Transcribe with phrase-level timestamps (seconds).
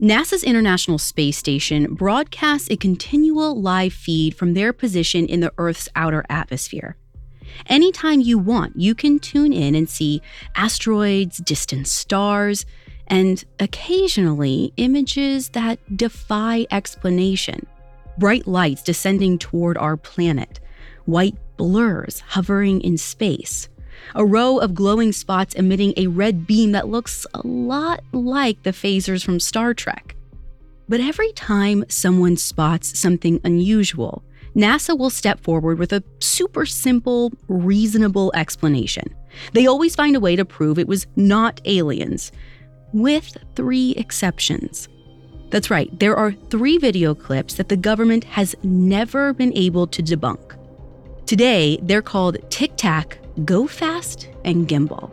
[0.00, 5.90] NASA's International Space Station broadcasts a continual live feed from their position in the Earth's
[5.94, 6.96] outer atmosphere.
[7.66, 10.22] Anytime you want, you can tune in and see
[10.56, 12.64] asteroids, distant stars,
[13.08, 17.66] and occasionally images that defy explanation.
[18.16, 20.60] Bright lights descending toward our planet,
[21.04, 23.68] white blurs hovering in space,
[24.14, 28.70] a row of glowing spots emitting a red beam that looks a lot like the
[28.70, 30.14] phasers from Star Trek.
[30.88, 34.24] But every time someone spots something unusual,
[34.56, 39.14] NASA will step forward with a super simple, reasonable explanation.
[39.52, 42.32] They always find a way to prove it was not aliens,
[42.92, 44.88] with three exceptions.
[45.50, 50.02] That's right, there are three video clips that the government has never been able to
[50.02, 50.56] debunk.
[51.26, 55.10] Today, they're called Tic Tac, Go Fast, and Gimbal.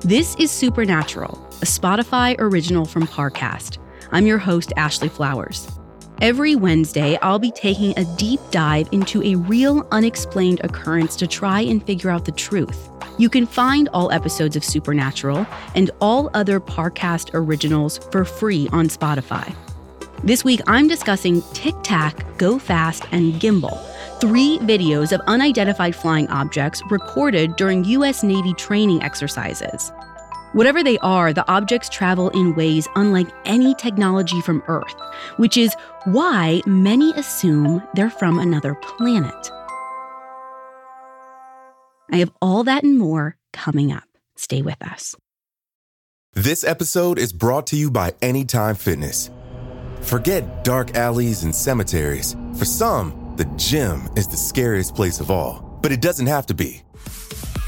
[0.00, 3.78] This is Supernatural, a Spotify original from Parcast.
[4.12, 5.73] I'm your host, Ashley Flowers.
[6.20, 11.60] Every Wednesday, I'll be taking a deep dive into a real unexplained occurrence to try
[11.60, 12.88] and figure out the truth.
[13.18, 18.86] You can find all episodes of Supernatural and all other Parcast originals for free on
[18.88, 19.54] Spotify.
[20.22, 23.78] This week, I'm discussing Tic Tac, Go Fast, and Gimbal,
[24.20, 28.22] three videos of unidentified flying objects recorded during U.S.
[28.22, 29.92] Navy training exercises.
[30.54, 34.94] Whatever they are, the objects travel in ways unlike any technology from Earth,
[35.36, 35.74] which is
[36.04, 39.50] why many assume they're from another planet.
[42.12, 44.04] I have all that and more coming up.
[44.36, 45.16] Stay with us.
[46.34, 49.30] This episode is brought to you by Anytime Fitness.
[50.02, 52.36] Forget dark alleys and cemeteries.
[52.56, 56.54] For some, the gym is the scariest place of all, but it doesn't have to
[56.54, 56.84] be.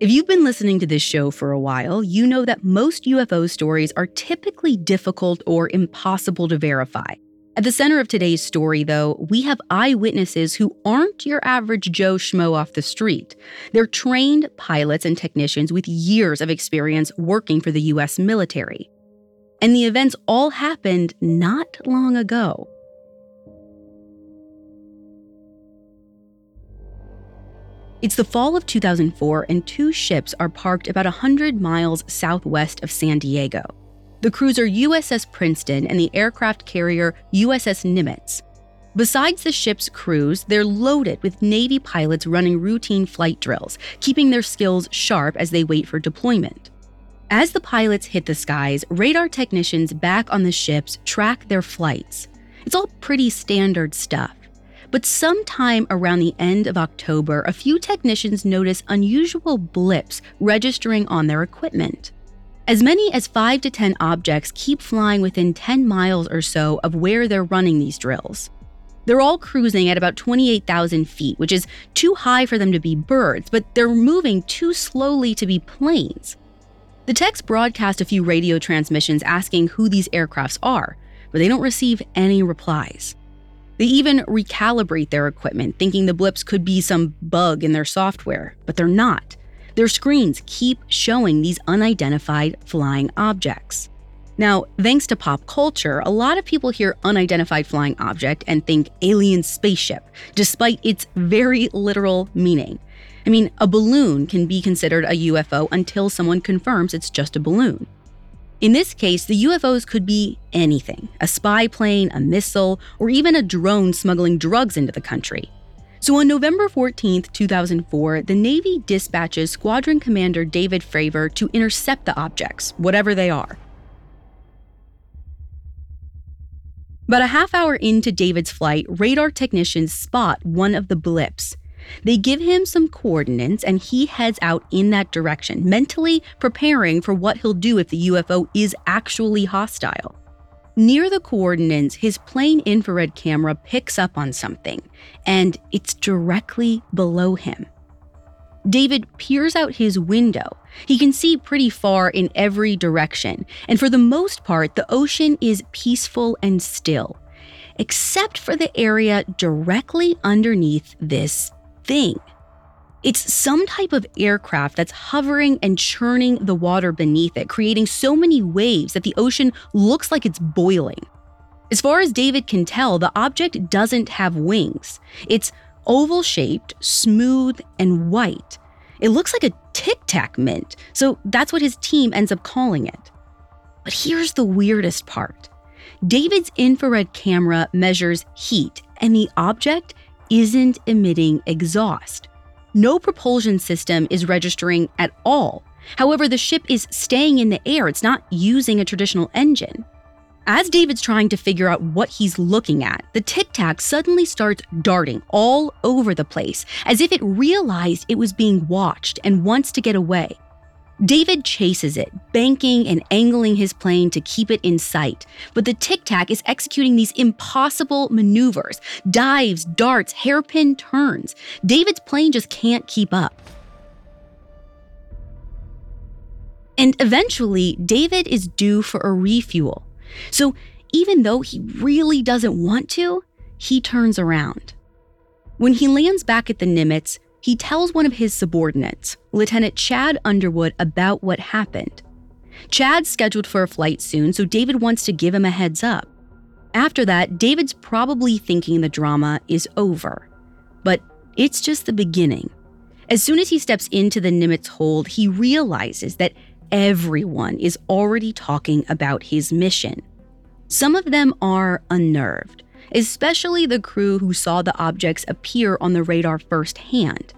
[0.00, 3.48] If you've been listening to this show for a while, you know that most UFO
[3.48, 7.14] stories are typically difficult or impossible to verify.
[7.56, 12.16] At the center of today's story, though, we have eyewitnesses who aren't your average Joe
[12.16, 13.36] Schmo off the street.
[13.72, 18.90] They're trained pilots and technicians with years of experience working for the US military.
[19.62, 22.68] And the events all happened not long ago.
[28.04, 32.90] It's the fall of 2004, and two ships are parked about 100 miles southwest of
[32.90, 33.62] San Diego
[34.20, 38.42] the cruiser USS Princeton and the aircraft carrier USS Nimitz.
[38.94, 44.42] Besides the ship's crews, they're loaded with Navy pilots running routine flight drills, keeping their
[44.42, 46.70] skills sharp as they wait for deployment.
[47.30, 52.28] As the pilots hit the skies, radar technicians back on the ships track their flights.
[52.66, 54.36] It's all pretty standard stuff.
[54.94, 61.26] But sometime around the end of October, a few technicians notice unusual blips registering on
[61.26, 62.12] their equipment.
[62.68, 66.94] As many as 5 to 10 objects keep flying within 10 miles or so of
[66.94, 68.50] where they're running these drills.
[69.04, 72.94] They're all cruising at about 28,000 feet, which is too high for them to be
[72.94, 76.36] birds, but they're moving too slowly to be planes.
[77.06, 80.96] The techs broadcast a few radio transmissions asking who these aircrafts are,
[81.32, 83.16] but they don't receive any replies.
[83.76, 88.56] They even recalibrate their equipment, thinking the blips could be some bug in their software,
[88.66, 89.36] but they're not.
[89.74, 93.88] Their screens keep showing these unidentified flying objects.
[94.36, 98.88] Now, thanks to pop culture, a lot of people hear unidentified flying object and think
[99.02, 102.78] alien spaceship, despite its very literal meaning.
[103.26, 107.40] I mean, a balloon can be considered a UFO until someone confirms it's just a
[107.40, 107.86] balloon.
[108.60, 113.34] In this case, the UFOs could be anything a spy plane, a missile, or even
[113.34, 115.50] a drone smuggling drugs into the country.
[116.00, 122.14] So on November 14, 2004, the Navy dispatches Squadron Commander David Fravor to intercept the
[122.14, 123.58] objects, whatever they are.
[127.08, 131.56] But a half hour into David's flight, radar technicians spot one of the blips.
[132.02, 137.14] They give him some coordinates and he heads out in that direction, mentally preparing for
[137.14, 140.16] what he'll do if the UFO is actually hostile.
[140.76, 144.80] Near the coordinates, his plane infrared camera picks up on something,
[145.24, 147.66] and it's directly below him.
[148.68, 150.56] David peers out his window.
[150.86, 155.38] He can see pretty far in every direction, and for the most part, the ocean
[155.40, 157.18] is peaceful and still,
[157.78, 161.52] except for the area directly underneath this
[161.84, 162.18] thing.
[163.02, 168.16] It's some type of aircraft that's hovering and churning the water beneath it, creating so
[168.16, 171.06] many waves that the ocean looks like it's boiling.
[171.70, 175.00] As far as David can tell, the object doesn't have wings.
[175.28, 175.52] It's
[175.86, 178.58] oval shaped, smooth, and white.
[179.00, 182.86] It looks like a tic tac mint, so that's what his team ends up calling
[182.86, 183.10] it.
[183.84, 185.50] But here's the weirdest part
[186.06, 189.94] David's infrared camera measures heat, and the object
[190.30, 192.28] isn't emitting exhaust
[192.74, 195.62] no propulsion system is registering at all.
[195.96, 199.84] However, the ship is staying in the air, it's not using a traditional engine.
[200.46, 204.62] As David's trying to figure out what he's looking at, the Tic Tac suddenly starts
[204.82, 209.72] darting all over the place, as if it realized it was being watched and wants
[209.72, 210.36] to get away.
[211.04, 215.26] David chases it, banking and angling his plane to keep it in sight.
[215.52, 218.80] But the Tic Tac is executing these impossible maneuvers
[219.10, 221.34] dives, darts, hairpin turns.
[221.66, 223.40] David's plane just can't keep up.
[226.76, 229.86] And eventually, David is due for a refuel.
[230.30, 230.54] So
[230.92, 233.22] even though he really doesn't want to,
[233.56, 234.74] he turns around.
[235.56, 240.18] When he lands back at the Nimitz, he tells one of his subordinates, Lieutenant Chad
[240.24, 242.00] Underwood, about what happened.
[242.70, 246.08] Chad's scheduled for a flight soon, so David wants to give him a heads up.
[246.72, 250.26] After that, David's probably thinking the drama is over.
[250.84, 251.02] But
[251.36, 252.48] it's just the beginning.
[253.10, 256.32] As soon as he steps into the Nimitz hold, he realizes that
[256.72, 260.00] everyone is already talking about his mission.
[260.68, 266.02] Some of them are unnerved especially the crew who saw the objects appear on the
[266.02, 267.32] radar firsthand.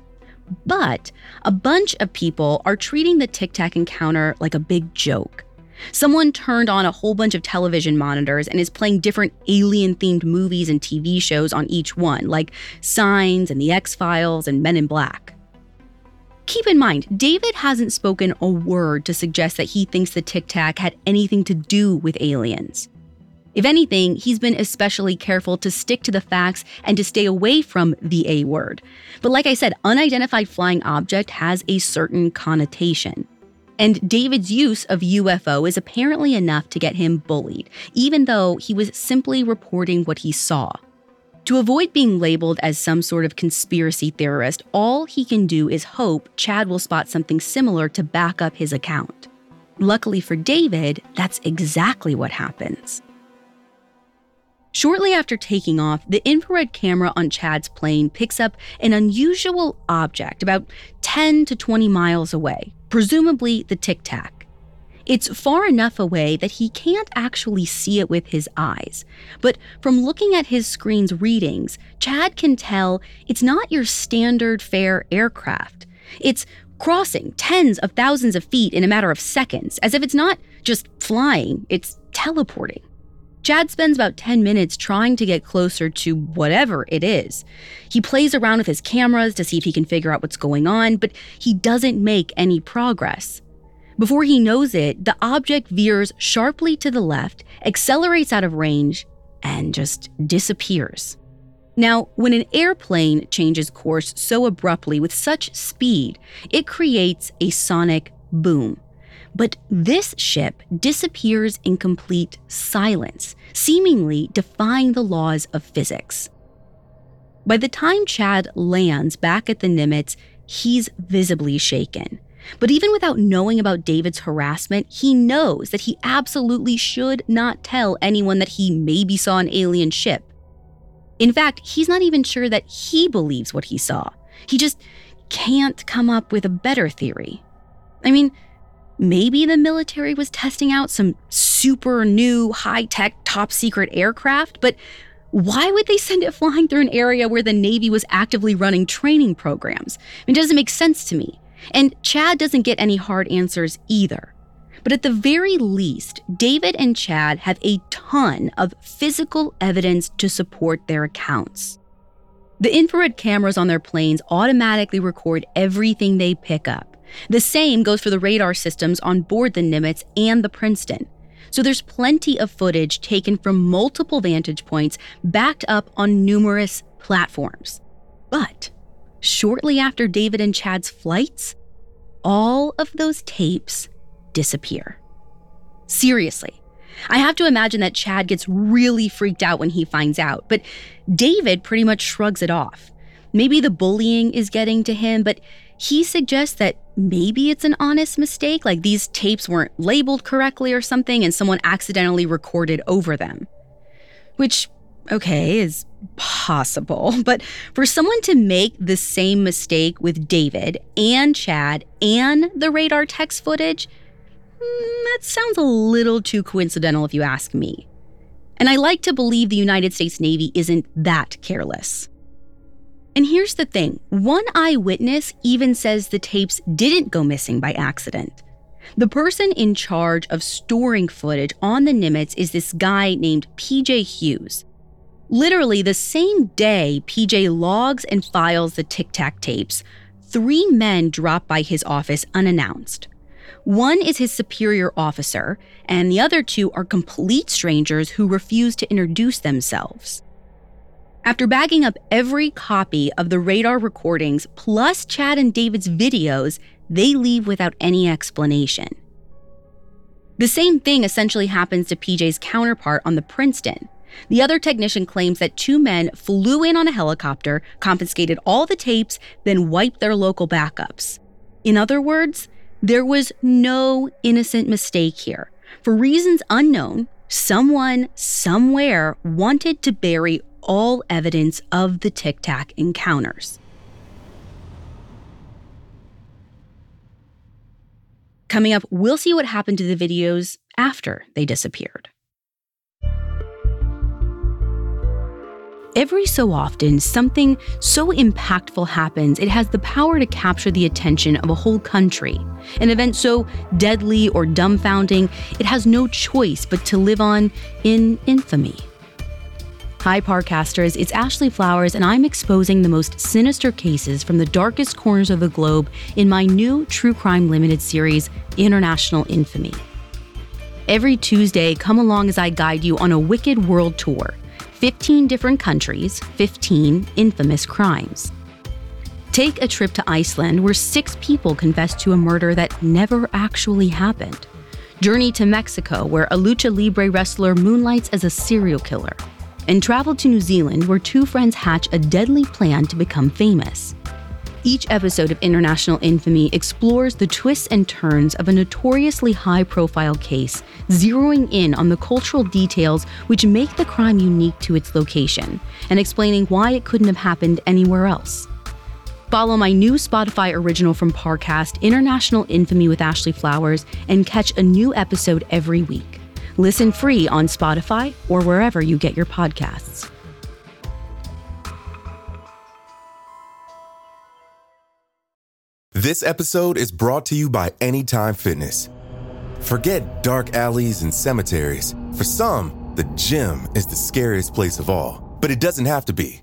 [0.64, 1.10] But
[1.43, 5.44] a bunch of people are treating the Tic Tac encounter like a big joke.
[5.93, 10.25] Someone turned on a whole bunch of television monitors and is playing different alien themed
[10.25, 14.76] movies and TV shows on each one, like Signs and The X Files and Men
[14.76, 15.34] in Black.
[16.46, 20.46] Keep in mind, David hasn't spoken a word to suggest that he thinks the Tic
[20.46, 22.88] Tac had anything to do with aliens.
[23.56, 27.62] If anything, he's been especially careful to stick to the facts and to stay away
[27.62, 28.82] from the A word.
[29.23, 33.26] But like I said, unidentified flying object has a certain connotation.
[33.79, 38.75] And David's use of UFO is apparently enough to get him bullied, even though he
[38.75, 40.70] was simply reporting what he saw.
[41.47, 45.85] To avoid being labeled as some sort of conspiracy theorist, all he can do is
[45.85, 49.29] hope Chad will spot something similar to back up his account.
[49.79, 53.00] Luckily for David, that's exactly what happens.
[54.76, 60.43] Shortly after taking off, the infrared camera on Chad's plane picks up an unusual object
[60.43, 60.67] about
[61.00, 64.46] 10 to 20 miles away, presumably the Tic Tac.
[65.06, 69.06] It's far enough away that he can't actually see it with his eyes,
[69.40, 75.06] but from looking at his screen's readings, Chad can tell it's not your standard fare
[75.11, 75.87] aircraft.
[76.20, 76.44] It's
[76.78, 80.38] crossing tens of thousands of feet in a matter of seconds, as if it's not
[80.62, 82.82] just flying, it's teleporting.
[83.43, 87.44] Chad spends about 10 minutes trying to get closer to whatever it is.
[87.88, 90.66] He plays around with his cameras to see if he can figure out what's going
[90.66, 93.43] on, but he doesn't make any progress.
[93.99, 99.07] Before he knows it, the object veers sharply to the left, accelerates out of range,
[99.43, 101.16] and just disappears.
[101.76, 106.19] Now, when an airplane changes course so abruptly with such speed,
[106.50, 108.81] it creates a sonic boom.
[109.37, 116.31] But this ship disappears in complete silence, seemingly defying the laws of physics.
[117.45, 120.16] By the time Chad lands back at the Nimitz,
[120.47, 122.19] he's visibly shaken.
[122.61, 127.99] But even without knowing about David's harassment, he knows that he absolutely should not tell
[128.00, 130.23] anyone that he maybe saw an alien ship.
[131.19, 134.09] In fact, he's not even sure that he believes what he saw.
[134.49, 134.81] He just
[135.28, 137.43] can't come up with a better theory.
[138.02, 138.33] I mean,
[138.99, 144.75] Maybe the military was testing out some super new, high tech, top secret aircraft, but
[145.33, 148.87] why would they send it flying through an area where the Navy was actively running
[148.87, 149.99] training programs?
[150.26, 151.38] It doesn't make sense to me.
[151.73, 154.33] And Chad doesn't get any hard answers either.
[154.83, 160.29] But at the very least, David and Chad have a ton of physical evidence to
[160.29, 161.79] support their accounts.
[162.61, 166.96] The infrared cameras on their planes automatically record everything they pick up.
[167.28, 171.06] The same goes for the radar systems on board the Nimitz and the Princeton.
[171.50, 177.80] So there's plenty of footage taken from multiple vantage points backed up on numerous platforms.
[178.30, 178.70] But
[179.20, 181.54] shortly after David and Chad's flights,
[182.25, 183.88] all of those tapes
[184.32, 184.98] disappear.
[185.86, 186.60] Seriously.
[187.08, 190.62] I have to imagine that Chad gets really freaked out when he finds out, but
[191.14, 192.90] David pretty much shrugs it off.
[193.37, 195.40] Maybe the bullying is getting to him, but
[195.76, 200.81] he suggests that maybe it's an honest mistake, like these tapes weren't labeled correctly or
[200.81, 203.47] something, and someone accidentally recorded over them.
[204.37, 204.71] Which,
[205.12, 205.85] okay, is
[206.16, 207.43] possible, but
[207.75, 213.45] for someone to make the same mistake with David and Chad and the radar text
[213.45, 217.87] footage, mm, that sounds a little too coincidental if you ask me.
[218.57, 222.09] And I like to believe the United States Navy isn't that careless.
[223.16, 228.42] And here's the thing one eyewitness even says the tapes didn't go missing by accident.
[228.99, 234.02] The person in charge of storing footage on the Nimitz is this guy named PJ
[234.02, 234.66] Hughes.
[235.30, 239.82] Literally, the same day PJ logs and files the Tic Tac tapes,
[240.23, 243.08] three men drop by his office unannounced.
[243.64, 248.90] One is his superior officer, and the other two are complete strangers who refuse to
[248.90, 250.23] introduce themselves.
[251.26, 257.14] After bagging up every copy of the radar recordings plus Chad and David's videos, they
[257.14, 258.87] leave without any explanation.
[260.38, 263.88] The same thing essentially happens to PJ's counterpart on the Princeton.
[264.28, 268.76] The other technician claims that two men flew in on a helicopter, confiscated all the
[268.76, 271.18] tapes, then wiped their local backups.
[271.64, 272.47] In other words,
[272.80, 275.50] there was no innocent mistake here.
[275.83, 283.58] For reasons unknown, someone, somewhere, wanted to bury all evidence of the Tic Tac encounters.
[288.49, 292.11] Coming up, we'll see what happened to the videos after they disappeared.
[295.96, 301.37] Every so often, something so impactful happens, it has the power to capture the attention
[301.37, 302.38] of a whole country.
[302.82, 303.46] An event so
[303.78, 307.50] deadly or dumbfounding, it has no choice but to live on
[307.82, 308.76] in infamy.
[310.06, 314.96] Hi, Parcasters, it's Ashley Flowers, and I'm exposing the most sinister cases from the darkest
[314.96, 319.72] corners of the globe in my new True Crime Limited series, International Infamy.
[320.86, 324.34] Every Tuesday, come along as I guide you on a wicked world tour
[324.75, 328.30] 15 different countries, 15 infamous crimes.
[329.32, 333.88] Take a trip to Iceland, where six people confessed to a murder that never actually
[333.88, 334.46] happened.
[335.00, 339.16] Journey to Mexico, where a lucha libre wrestler moonlights as a serial killer
[339.68, 343.94] and travel to New Zealand where two friends hatch a deadly plan to become famous.
[344.66, 350.16] Each episode of International Infamy explores the twists and turns of a notoriously high profile
[350.16, 355.61] case, zeroing in on the cultural details which make the crime unique to its location,
[355.88, 358.49] and explaining why it couldn't have happened anywhere else.
[359.30, 364.62] Follow my new Spotify original from Parcast, International Infamy with Ashley Flowers, and catch a
[364.64, 366.20] new episode every week.
[366.58, 370.10] Listen free on Spotify or wherever you get your podcasts.
[375.92, 378.90] This episode is brought to you by Anytime Fitness.
[379.60, 381.94] Forget dark alleys and cemeteries.
[382.14, 386.12] For some, the gym is the scariest place of all, but it doesn't have to
[386.12, 386.42] be.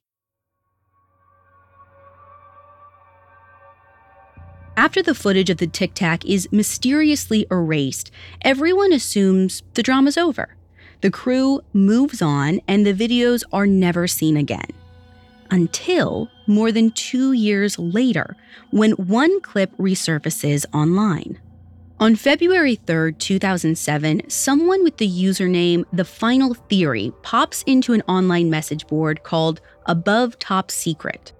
[4.77, 8.09] After the footage of the Tic Tac is mysteriously erased,
[8.41, 10.55] everyone assumes the drama's over.
[11.01, 14.69] The crew moves on, and the videos are never seen again.
[15.49, 18.37] Until more than two years later,
[18.69, 21.39] when one clip resurfaces online.
[21.99, 28.49] On February 3, 2007, someone with the username The Final Theory pops into an online
[28.49, 31.33] message board called Above Top Secret.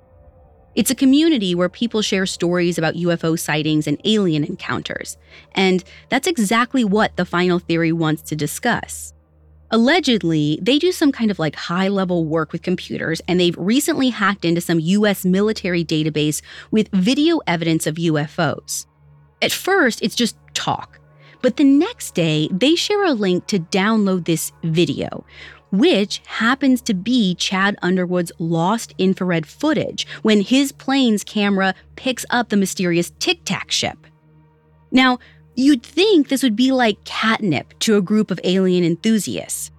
[0.73, 5.17] It's a community where people share stories about UFO sightings and alien encounters.
[5.53, 9.13] And that's exactly what the final theory wants to discuss.
[9.73, 14.09] Allegedly, they do some kind of like high level work with computers, and they've recently
[14.09, 18.85] hacked into some US military database with video evidence of UFOs.
[19.41, 20.99] At first, it's just talk.
[21.41, 25.25] But the next day, they share a link to download this video,
[25.71, 32.49] which happens to be Chad Underwood's lost infrared footage when his plane's camera picks up
[32.49, 34.05] the mysterious Tic Tac ship.
[34.91, 35.19] Now,
[35.55, 39.71] you'd think this would be like catnip to a group of alien enthusiasts,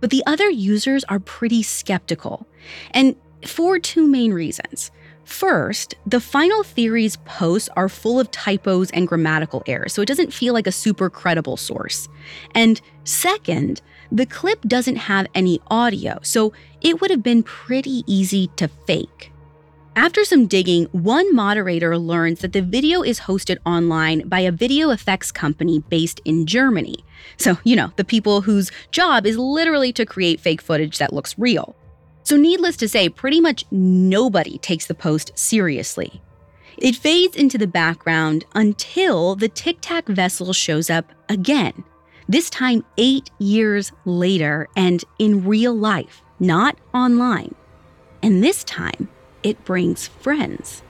[0.00, 2.46] but the other users are pretty skeptical,
[2.92, 4.90] and for two main reasons.
[5.24, 10.32] First, the Final Theories posts are full of typos and grammatical errors, so it doesn't
[10.32, 12.08] feel like a super credible source.
[12.54, 13.80] And second,
[14.12, 16.52] the clip doesn't have any audio, so
[16.82, 19.32] it would have been pretty easy to fake.
[19.96, 24.90] After some digging, one moderator learns that the video is hosted online by a video
[24.90, 27.04] effects company based in Germany.
[27.36, 31.38] So, you know, the people whose job is literally to create fake footage that looks
[31.38, 31.74] real.
[32.22, 36.22] So, needless to say, pretty much nobody takes the post seriously.
[36.78, 41.84] It fades into the background until the Tic Tac vessel shows up again
[42.28, 47.54] this time eight years later and in real life, not online.
[48.22, 49.08] And this time,
[49.42, 50.82] it brings friends.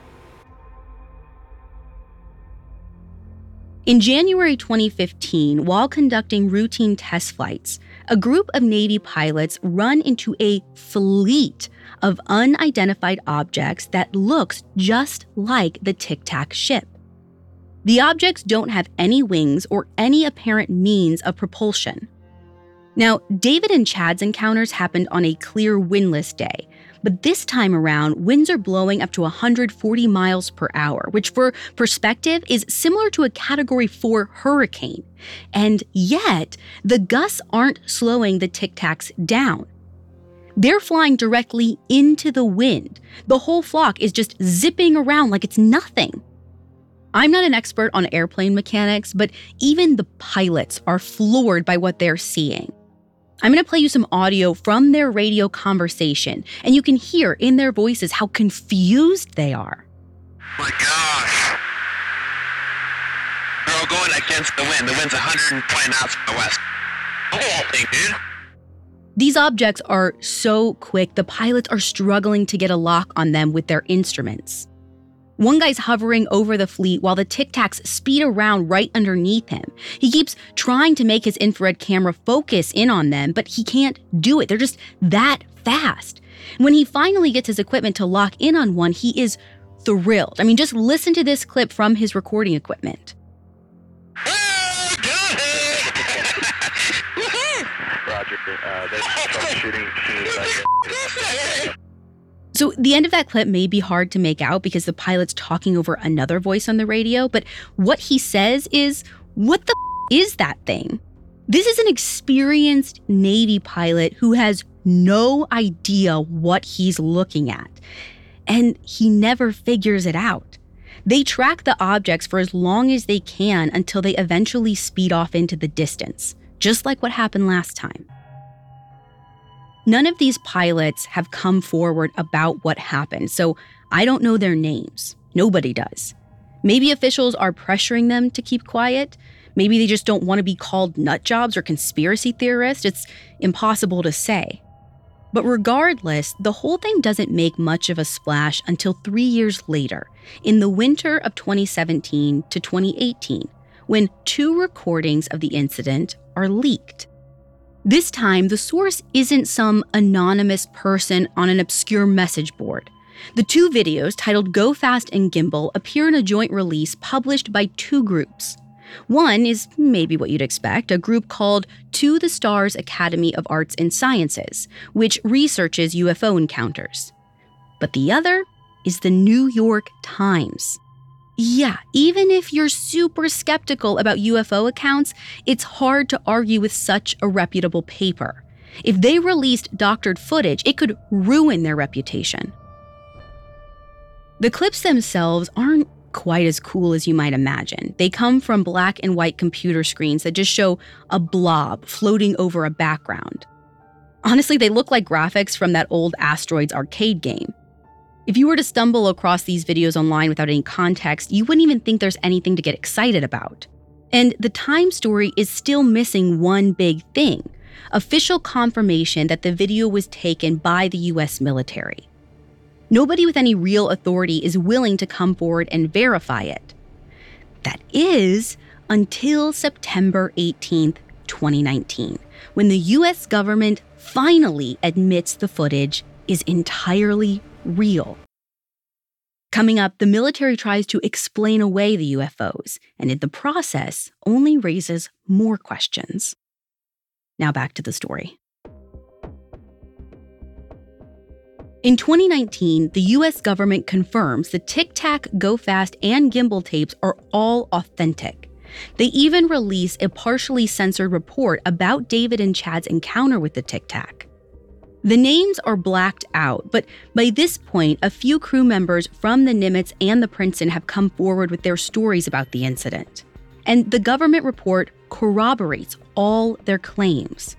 [3.84, 10.36] In January 2015, while conducting routine test flights, a group of Navy pilots run into
[10.40, 11.68] a fleet
[12.00, 16.91] of unidentified objects that looks just like the Tic Tac ship.
[17.84, 22.08] The objects don't have any wings or any apparent means of propulsion.
[22.94, 26.68] Now, David and Chad's encounters happened on a clear windless day,
[27.02, 31.52] but this time around, winds are blowing up to 140 miles per hour, which for
[31.74, 35.02] perspective is similar to a Category 4 hurricane.
[35.52, 39.66] And yet, the gusts aren't slowing the tic tacs down.
[40.56, 43.00] They're flying directly into the wind.
[43.26, 46.22] The whole flock is just zipping around like it's nothing.
[47.14, 51.98] I'm not an expert on airplane mechanics, but even the pilots are floored by what
[51.98, 52.72] they're seeing.
[53.42, 57.32] I'm going to play you some audio from their radio conversation, and you can hear
[57.32, 59.84] in their voices how confused they are.
[60.58, 61.58] My gosh.
[63.66, 64.88] They're all going against the wind.
[64.88, 66.60] The wind's 120 knots from the west.
[67.32, 68.16] Oh, thing, dude.
[69.16, 73.52] These objects are so quick, the pilots are struggling to get a lock on them
[73.52, 74.66] with their instruments.
[75.36, 79.64] One guy's hovering over the fleet while the Tic Tacs speed around right underneath him.
[79.98, 83.98] He keeps trying to make his infrared camera focus in on them, but he can't
[84.20, 84.48] do it.
[84.48, 86.20] They're just that fast.
[86.58, 89.38] When he finally gets his equipment to lock in on one, he is
[89.84, 90.36] thrilled.
[90.38, 93.14] I mean, just listen to this clip from his recording equipment.
[102.62, 105.34] So, the end of that clip may be hard to make out because the pilot's
[105.34, 107.42] talking over another voice on the radio, but
[107.74, 109.02] what he says is,
[109.34, 111.00] What the f- is that thing?
[111.48, 117.68] This is an experienced Navy pilot who has no idea what he's looking at,
[118.46, 120.56] and he never figures it out.
[121.04, 125.34] They track the objects for as long as they can until they eventually speed off
[125.34, 128.06] into the distance, just like what happened last time.
[129.84, 133.56] None of these pilots have come forward about what happened, so
[133.90, 135.16] I don't know their names.
[135.34, 136.14] Nobody does.
[136.62, 139.16] Maybe officials are pressuring them to keep quiet.
[139.56, 142.84] Maybe they just don't want to be called nut jobs or conspiracy theorists.
[142.84, 143.06] It's
[143.40, 144.62] impossible to say.
[145.32, 150.06] But regardless, the whole thing doesn't make much of a splash until three years later,
[150.44, 153.48] in the winter of 2017 to 2018,
[153.86, 157.08] when two recordings of the incident are leaked.
[157.84, 162.88] This time, the source isn't some anonymous person on an obscure message board.
[163.34, 167.66] The two videos, titled Go Fast and Gimbal, appear in a joint release published by
[167.76, 168.56] two groups.
[169.08, 173.74] One is maybe what you'd expect a group called To the Stars Academy of Arts
[173.78, 177.12] and Sciences, which researches UFO encounters.
[177.80, 178.44] But the other
[178.86, 180.78] is the New York Times.
[181.36, 185.14] Yeah, even if you're super skeptical about UFO accounts,
[185.46, 188.44] it's hard to argue with such a reputable paper.
[188.84, 192.52] If they released doctored footage, it could ruin their reputation.
[194.40, 197.94] The clips themselves aren't quite as cool as you might imagine.
[197.96, 200.78] They come from black and white computer screens that just show
[201.10, 203.46] a blob floating over a background.
[204.24, 207.54] Honestly, they look like graphics from that old Asteroids arcade game.
[208.24, 211.80] If you were to stumble across these videos online without any context, you wouldn't even
[211.80, 213.66] think there's anything to get excited about.
[214.12, 217.48] And the Time story is still missing one big thing
[217.90, 222.08] official confirmation that the video was taken by the US military.
[222.90, 226.74] Nobody with any real authority is willing to come forward and verify it.
[227.64, 228.56] That is
[228.88, 232.18] until September 18th, 2019,
[232.54, 238.18] when the US government finally admits the footage is entirely real.
[239.50, 244.56] Coming up, the military tries to explain away the UFOs, and in the process, only
[244.56, 246.34] raises more questions.
[247.38, 248.38] Now back to the story.
[251.82, 257.16] In 2019, the US government confirms the Tic Tac, Go Fast, and Gimbal tapes are
[257.32, 258.48] all authentic.
[258.96, 263.88] They even release a partially censored report about David and Chad's encounter with the Tic
[263.88, 264.28] Tac.
[265.04, 269.52] The names are blacked out, but by this point, a few crew members from the
[269.52, 273.24] Nimitz and the Princeton have come forward with their stories about the incident.
[273.66, 277.56] And the government report corroborates all their claims.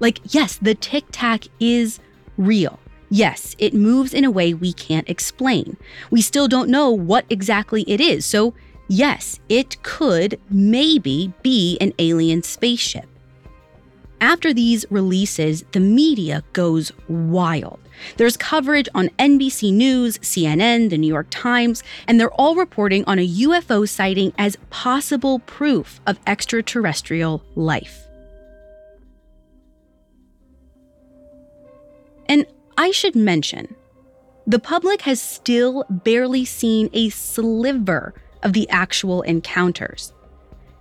[0.00, 2.00] Like, yes, the Tic Tac is
[2.38, 2.78] real.
[3.10, 5.76] Yes, it moves in a way we can't explain.
[6.10, 8.54] We still don't know what exactly it is, so
[8.88, 13.06] yes, it could maybe be an alien spaceship.
[14.20, 17.78] After these releases, the media goes wild.
[18.16, 23.18] There's coverage on NBC News, CNN, the New York Times, and they're all reporting on
[23.18, 28.06] a UFO sighting as possible proof of extraterrestrial life.
[32.28, 32.44] And
[32.76, 33.74] I should mention,
[34.46, 40.12] the public has still barely seen a sliver of the actual encounters.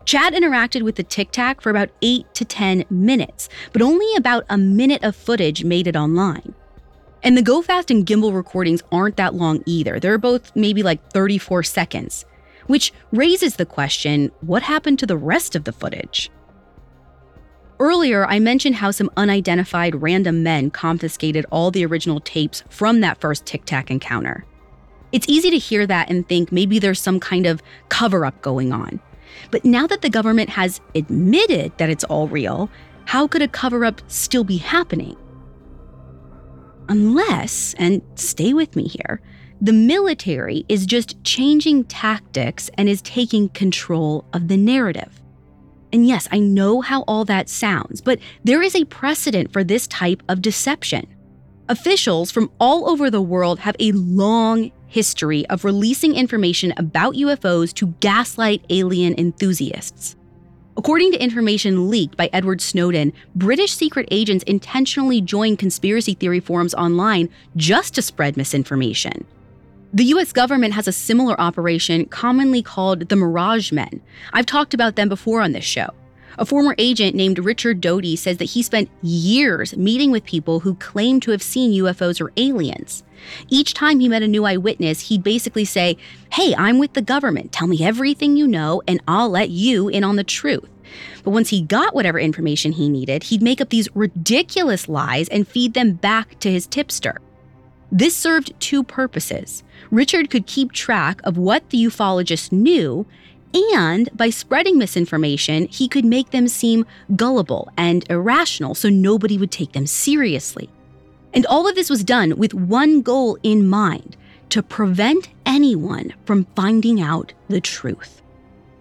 [0.07, 4.45] Chad interacted with the Tic Tac for about 8 to 10 minutes, but only about
[4.49, 6.55] a minute of footage made it online.
[7.23, 9.99] And the Go Fast and Gimbal recordings aren't that long either.
[9.99, 12.23] They're both maybe like 34 seconds,
[12.67, 16.31] which raises the question what happened to the rest of the footage?
[17.77, 23.19] Earlier, I mentioned how some unidentified random men confiscated all the original tapes from that
[23.19, 24.45] first Tic Tac encounter.
[25.11, 28.71] It's easy to hear that and think maybe there's some kind of cover up going
[28.71, 29.01] on.
[29.51, 32.69] But now that the government has admitted that it's all real,
[33.05, 35.15] how could a cover up still be happening?
[36.89, 39.21] Unless, and stay with me here,
[39.59, 45.21] the military is just changing tactics and is taking control of the narrative.
[45.91, 49.87] And yes, I know how all that sounds, but there is a precedent for this
[49.87, 51.07] type of deception.
[51.69, 57.73] Officials from all over the world have a long history of releasing information about UFOs
[57.75, 60.15] to gaslight alien enthusiasts.
[60.77, 66.75] According to information leaked by Edward Snowden, British secret agents intentionally joined conspiracy theory forums
[66.75, 69.25] online just to spread misinformation.
[69.93, 74.01] The US government has a similar operation commonly called the Mirage Men.
[74.33, 75.89] I've talked about them before on this show.
[76.39, 80.75] A former agent named Richard Doty says that he spent years meeting with people who
[80.75, 83.03] claimed to have seen UFOs or aliens.
[83.49, 85.97] Each time he met a new eyewitness, he'd basically say,
[86.31, 87.51] Hey, I'm with the government.
[87.51, 90.69] Tell me everything you know, and I'll let you in on the truth.
[91.23, 95.47] But once he got whatever information he needed, he'd make up these ridiculous lies and
[95.47, 97.19] feed them back to his tipster.
[97.91, 99.63] This served two purposes.
[99.91, 103.05] Richard could keep track of what the ufologist knew,
[103.73, 109.51] and by spreading misinformation, he could make them seem gullible and irrational so nobody would
[109.51, 110.69] take them seriously.
[111.33, 114.17] And all of this was done with one goal in mind
[114.49, 118.21] to prevent anyone from finding out the truth.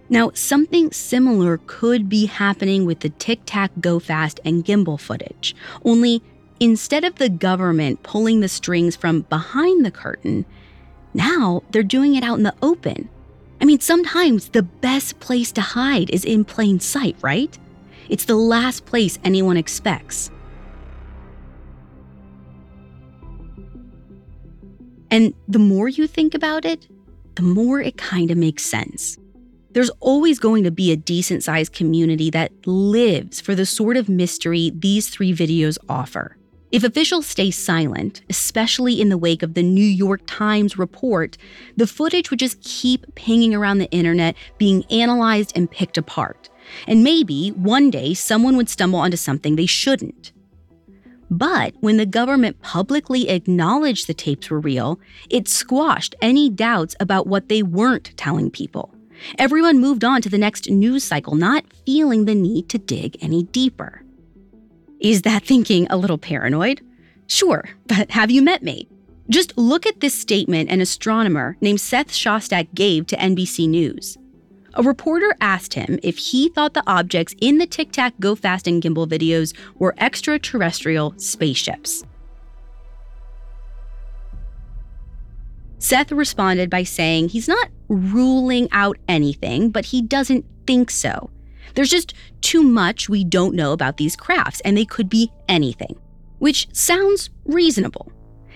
[0.09, 5.53] Now, something similar could be happening with the Tic Tac Go Fast and gimbal footage,
[5.83, 6.21] only
[6.59, 10.45] instead of the government pulling the strings from behind the curtain,
[11.13, 13.09] now they're doing it out in the open.
[13.59, 17.57] I mean, sometimes the best place to hide is in plain sight, right?
[18.09, 20.31] It's the last place anyone expects.
[25.09, 26.87] And the more you think about it,
[27.35, 29.17] the more it kind of makes sense.
[29.71, 34.09] There's always going to be a decent sized community that lives for the sort of
[34.09, 36.37] mystery these three videos offer.
[36.69, 41.37] If officials stay silent, especially in the wake of the New York Times report,
[41.77, 46.49] the footage would just keep pinging around the internet, being analyzed and picked apart.
[46.85, 50.33] And maybe one day someone would stumble onto something they shouldn't.
[51.31, 54.99] But when the government publicly acknowledged the tapes were real,
[55.29, 58.93] it squashed any doubts about what they weren't telling people.
[59.39, 63.43] Everyone moved on to the next news cycle, not feeling the need to dig any
[63.43, 64.03] deeper.
[64.99, 66.81] Is that thinking a little paranoid?
[67.27, 68.87] Sure, but have you met me?
[69.29, 74.17] Just look at this statement an astronomer named Seth Shostak gave to NBC News.
[74.73, 78.67] A reporter asked him if he thought the objects in the Tic Tac Go Fast
[78.67, 82.03] and Gimbal videos were extraterrestrial spaceships.
[85.79, 91.29] Seth responded by saying he's not ruling out anything, but he doesn't think so
[91.77, 95.95] There's just too much we don't know about these crafts, and they could be anything,
[96.39, 98.11] which sounds reasonable.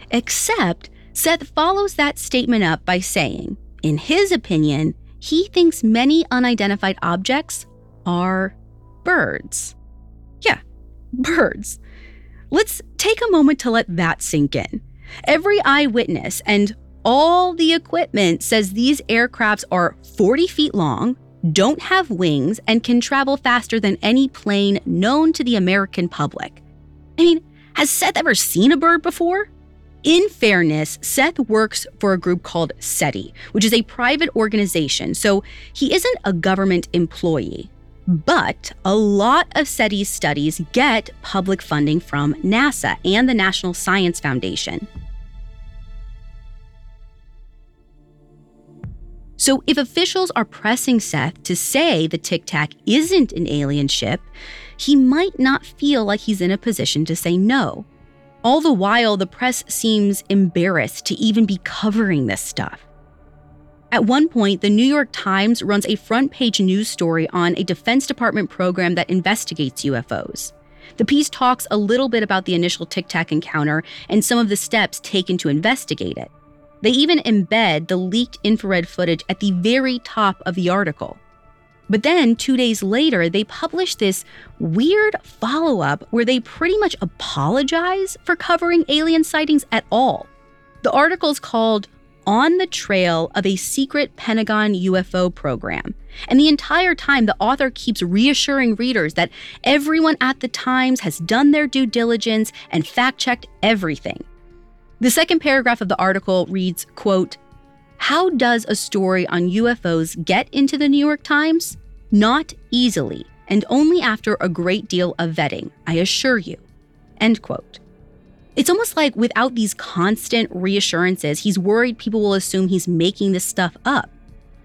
[0.09, 6.97] Except Seth follows that statement up by saying, in his opinion, he thinks many unidentified
[7.03, 7.67] objects
[8.07, 8.55] are
[9.03, 9.75] birds.
[10.41, 10.61] Yeah,
[11.13, 11.77] birds.
[12.49, 14.81] Let's take a moment to let that sink in.
[15.25, 21.17] Every eyewitness and all the equipment says these aircrafts are 40 feet long,
[21.51, 26.61] don't have wings, and can travel faster than any plane known to the American public.
[27.17, 29.49] I mean, has Seth ever seen a bird before?
[30.03, 35.43] In fairness, Seth works for a group called SETI, which is a private organization, so
[35.73, 37.69] he isn't a government employee.
[38.07, 44.19] But a lot of SETI's studies get public funding from NASA and the National Science
[44.19, 44.87] Foundation.
[49.41, 54.21] So, if officials are pressing Seth to say the Tic Tac isn't an alien ship,
[54.77, 57.83] he might not feel like he's in a position to say no.
[58.43, 62.85] All the while, the press seems embarrassed to even be covering this stuff.
[63.91, 67.63] At one point, the New York Times runs a front page news story on a
[67.63, 70.53] Defense Department program that investigates UFOs.
[70.97, 74.49] The piece talks a little bit about the initial Tic Tac encounter and some of
[74.49, 76.29] the steps taken to investigate it.
[76.81, 81.17] They even embed the leaked infrared footage at the very top of the article.
[81.89, 84.23] But then, two days later, they publish this
[84.59, 90.25] weird follow up where they pretty much apologize for covering alien sightings at all.
[90.83, 91.89] The article is called
[92.25, 95.93] On the Trail of a Secret Pentagon UFO Program.
[96.29, 99.29] And the entire time, the author keeps reassuring readers that
[99.65, 104.23] everyone at the Times has done their due diligence and fact checked everything.
[105.01, 107.37] The second paragraph of the article reads, quote,
[107.97, 111.75] How does a story on UFOs get into the New York Times?
[112.11, 116.57] Not easily, and only after a great deal of vetting, I assure you.
[117.19, 117.79] End quote.
[118.55, 123.43] It's almost like without these constant reassurances, he's worried people will assume he's making this
[123.43, 124.11] stuff up.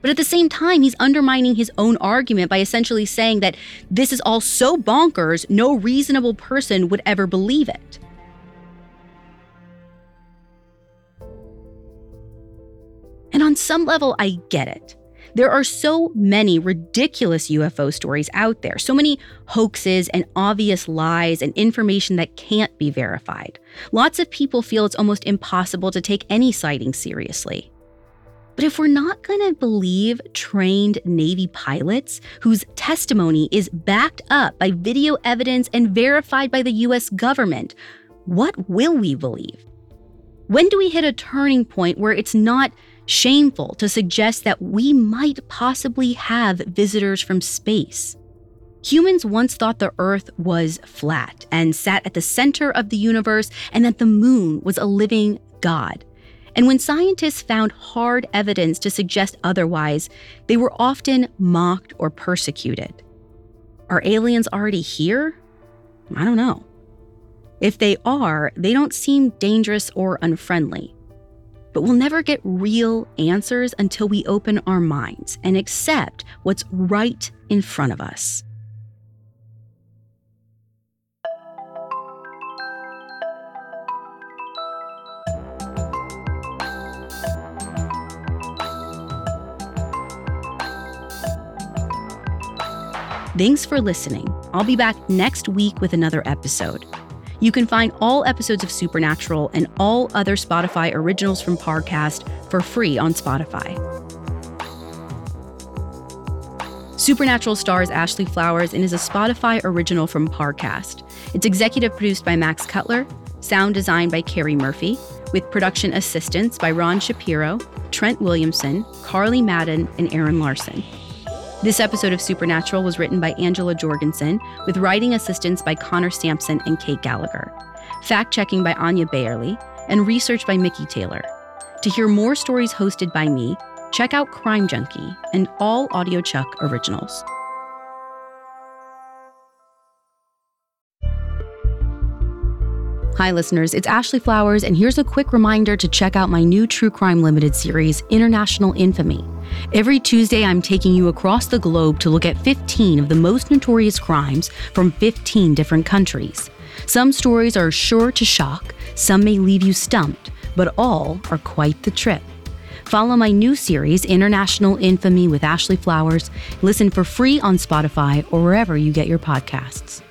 [0.02, 3.56] But at the same time, he's undermining his own argument by essentially saying that
[3.90, 7.98] this is all so bonkers, no reasonable person would ever believe it.
[13.66, 14.96] Some level, I get it.
[15.34, 21.42] There are so many ridiculous UFO stories out there, so many hoaxes and obvious lies
[21.42, 23.58] and information that can't be verified.
[23.92, 27.70] Lots of people feel it's almost impossible to take any sighting seriously.
[28.54, 34.58] But if we're not going to believe trained Navy pilots whose testimony is backed up
[34.58, 37.74] by video evidence and verified by the US government,
[38.24, 39.66] what will we believe?
[40.46, 42.72] When do we hit a turning point where it's not
[43.06, 48.16] shameful to suggest that we might possibly have visitors from space.
[48.84, 53.50] Humans once thought the Earth was flat and sat at the center of the universe,
[53.72, 56.04] and that the moon was a living god.
[56.54, 60.08] And when scientists found hard evidence to suggest otherwise,
[60.46, 63.02] they were often mocked or persecuted.
[63.90, 65.36] Are aliens already here?
[66.14, 66.64] I don't know.
[67.60, 70.95] If they are, they don't seem dangerous or unfriendly.
[71.76, 77.30] But we'll never get real answers until we open our minds and accept what's right
[77.50, 78.42] in front of us.
[93.36, 94.26] Thanks for listening.
[94.54, 96.86] I'll be back next week with another episode.
[97.40, 102.60] You can find all episodes of Supernatural and all other Spotify originals from Parcast for
[102.60, 103.76] free on Spotify.
[106.98, 111.08] Supernatural stars Ashley Flowers and is a Spotify original from Parcast.
[111.34, 113.06] It's executive produced by Max Cutler,
[113.40, 114.98] sound designed by Carrie Murphy,
[115.32, 117.58] with production assistance by Ron Shapiro,
[117.90, 120.82] Trent Williamson, Carly Madden, and Aaron Larson.
[121.66, 126.62] This episode of Supernatural was written by Angela Jorgensen, with writing assistance by Connor Sampson
[126.64, 127.52] and Kate Gallagher,
[128.04, 131.24] fact checking by Anya Bayerly, and research by Mickey Taylor.
[131.82, 133.56] To hear more stories hosted by me,
[133.90, 137.24] check out Crime Junkie and all audiochuck originals.
[143.18, 146.68] Hi, listeners, it's Ashley Flowers, and here's a quick reminder to check out my new
[146.68, 149.24] True Crime Limited series, International Infamy.
[149.72, 153.50] Every Tuesday, I'm taking you across the globe to look at 15 of the most
[153.50, 156.50] notorious crimes from 15 different countries.
[156.86, 161.82] Some stories are sure to shock, some may leave you stumped, but all are quite
[161.82, 162.22] the trip.
[162.84, 166.30] Follow my new series, International Infamy with Ashley Flowers.
[166.62, 170.02] Listen for free on Spotify or wherever you get your podcasts.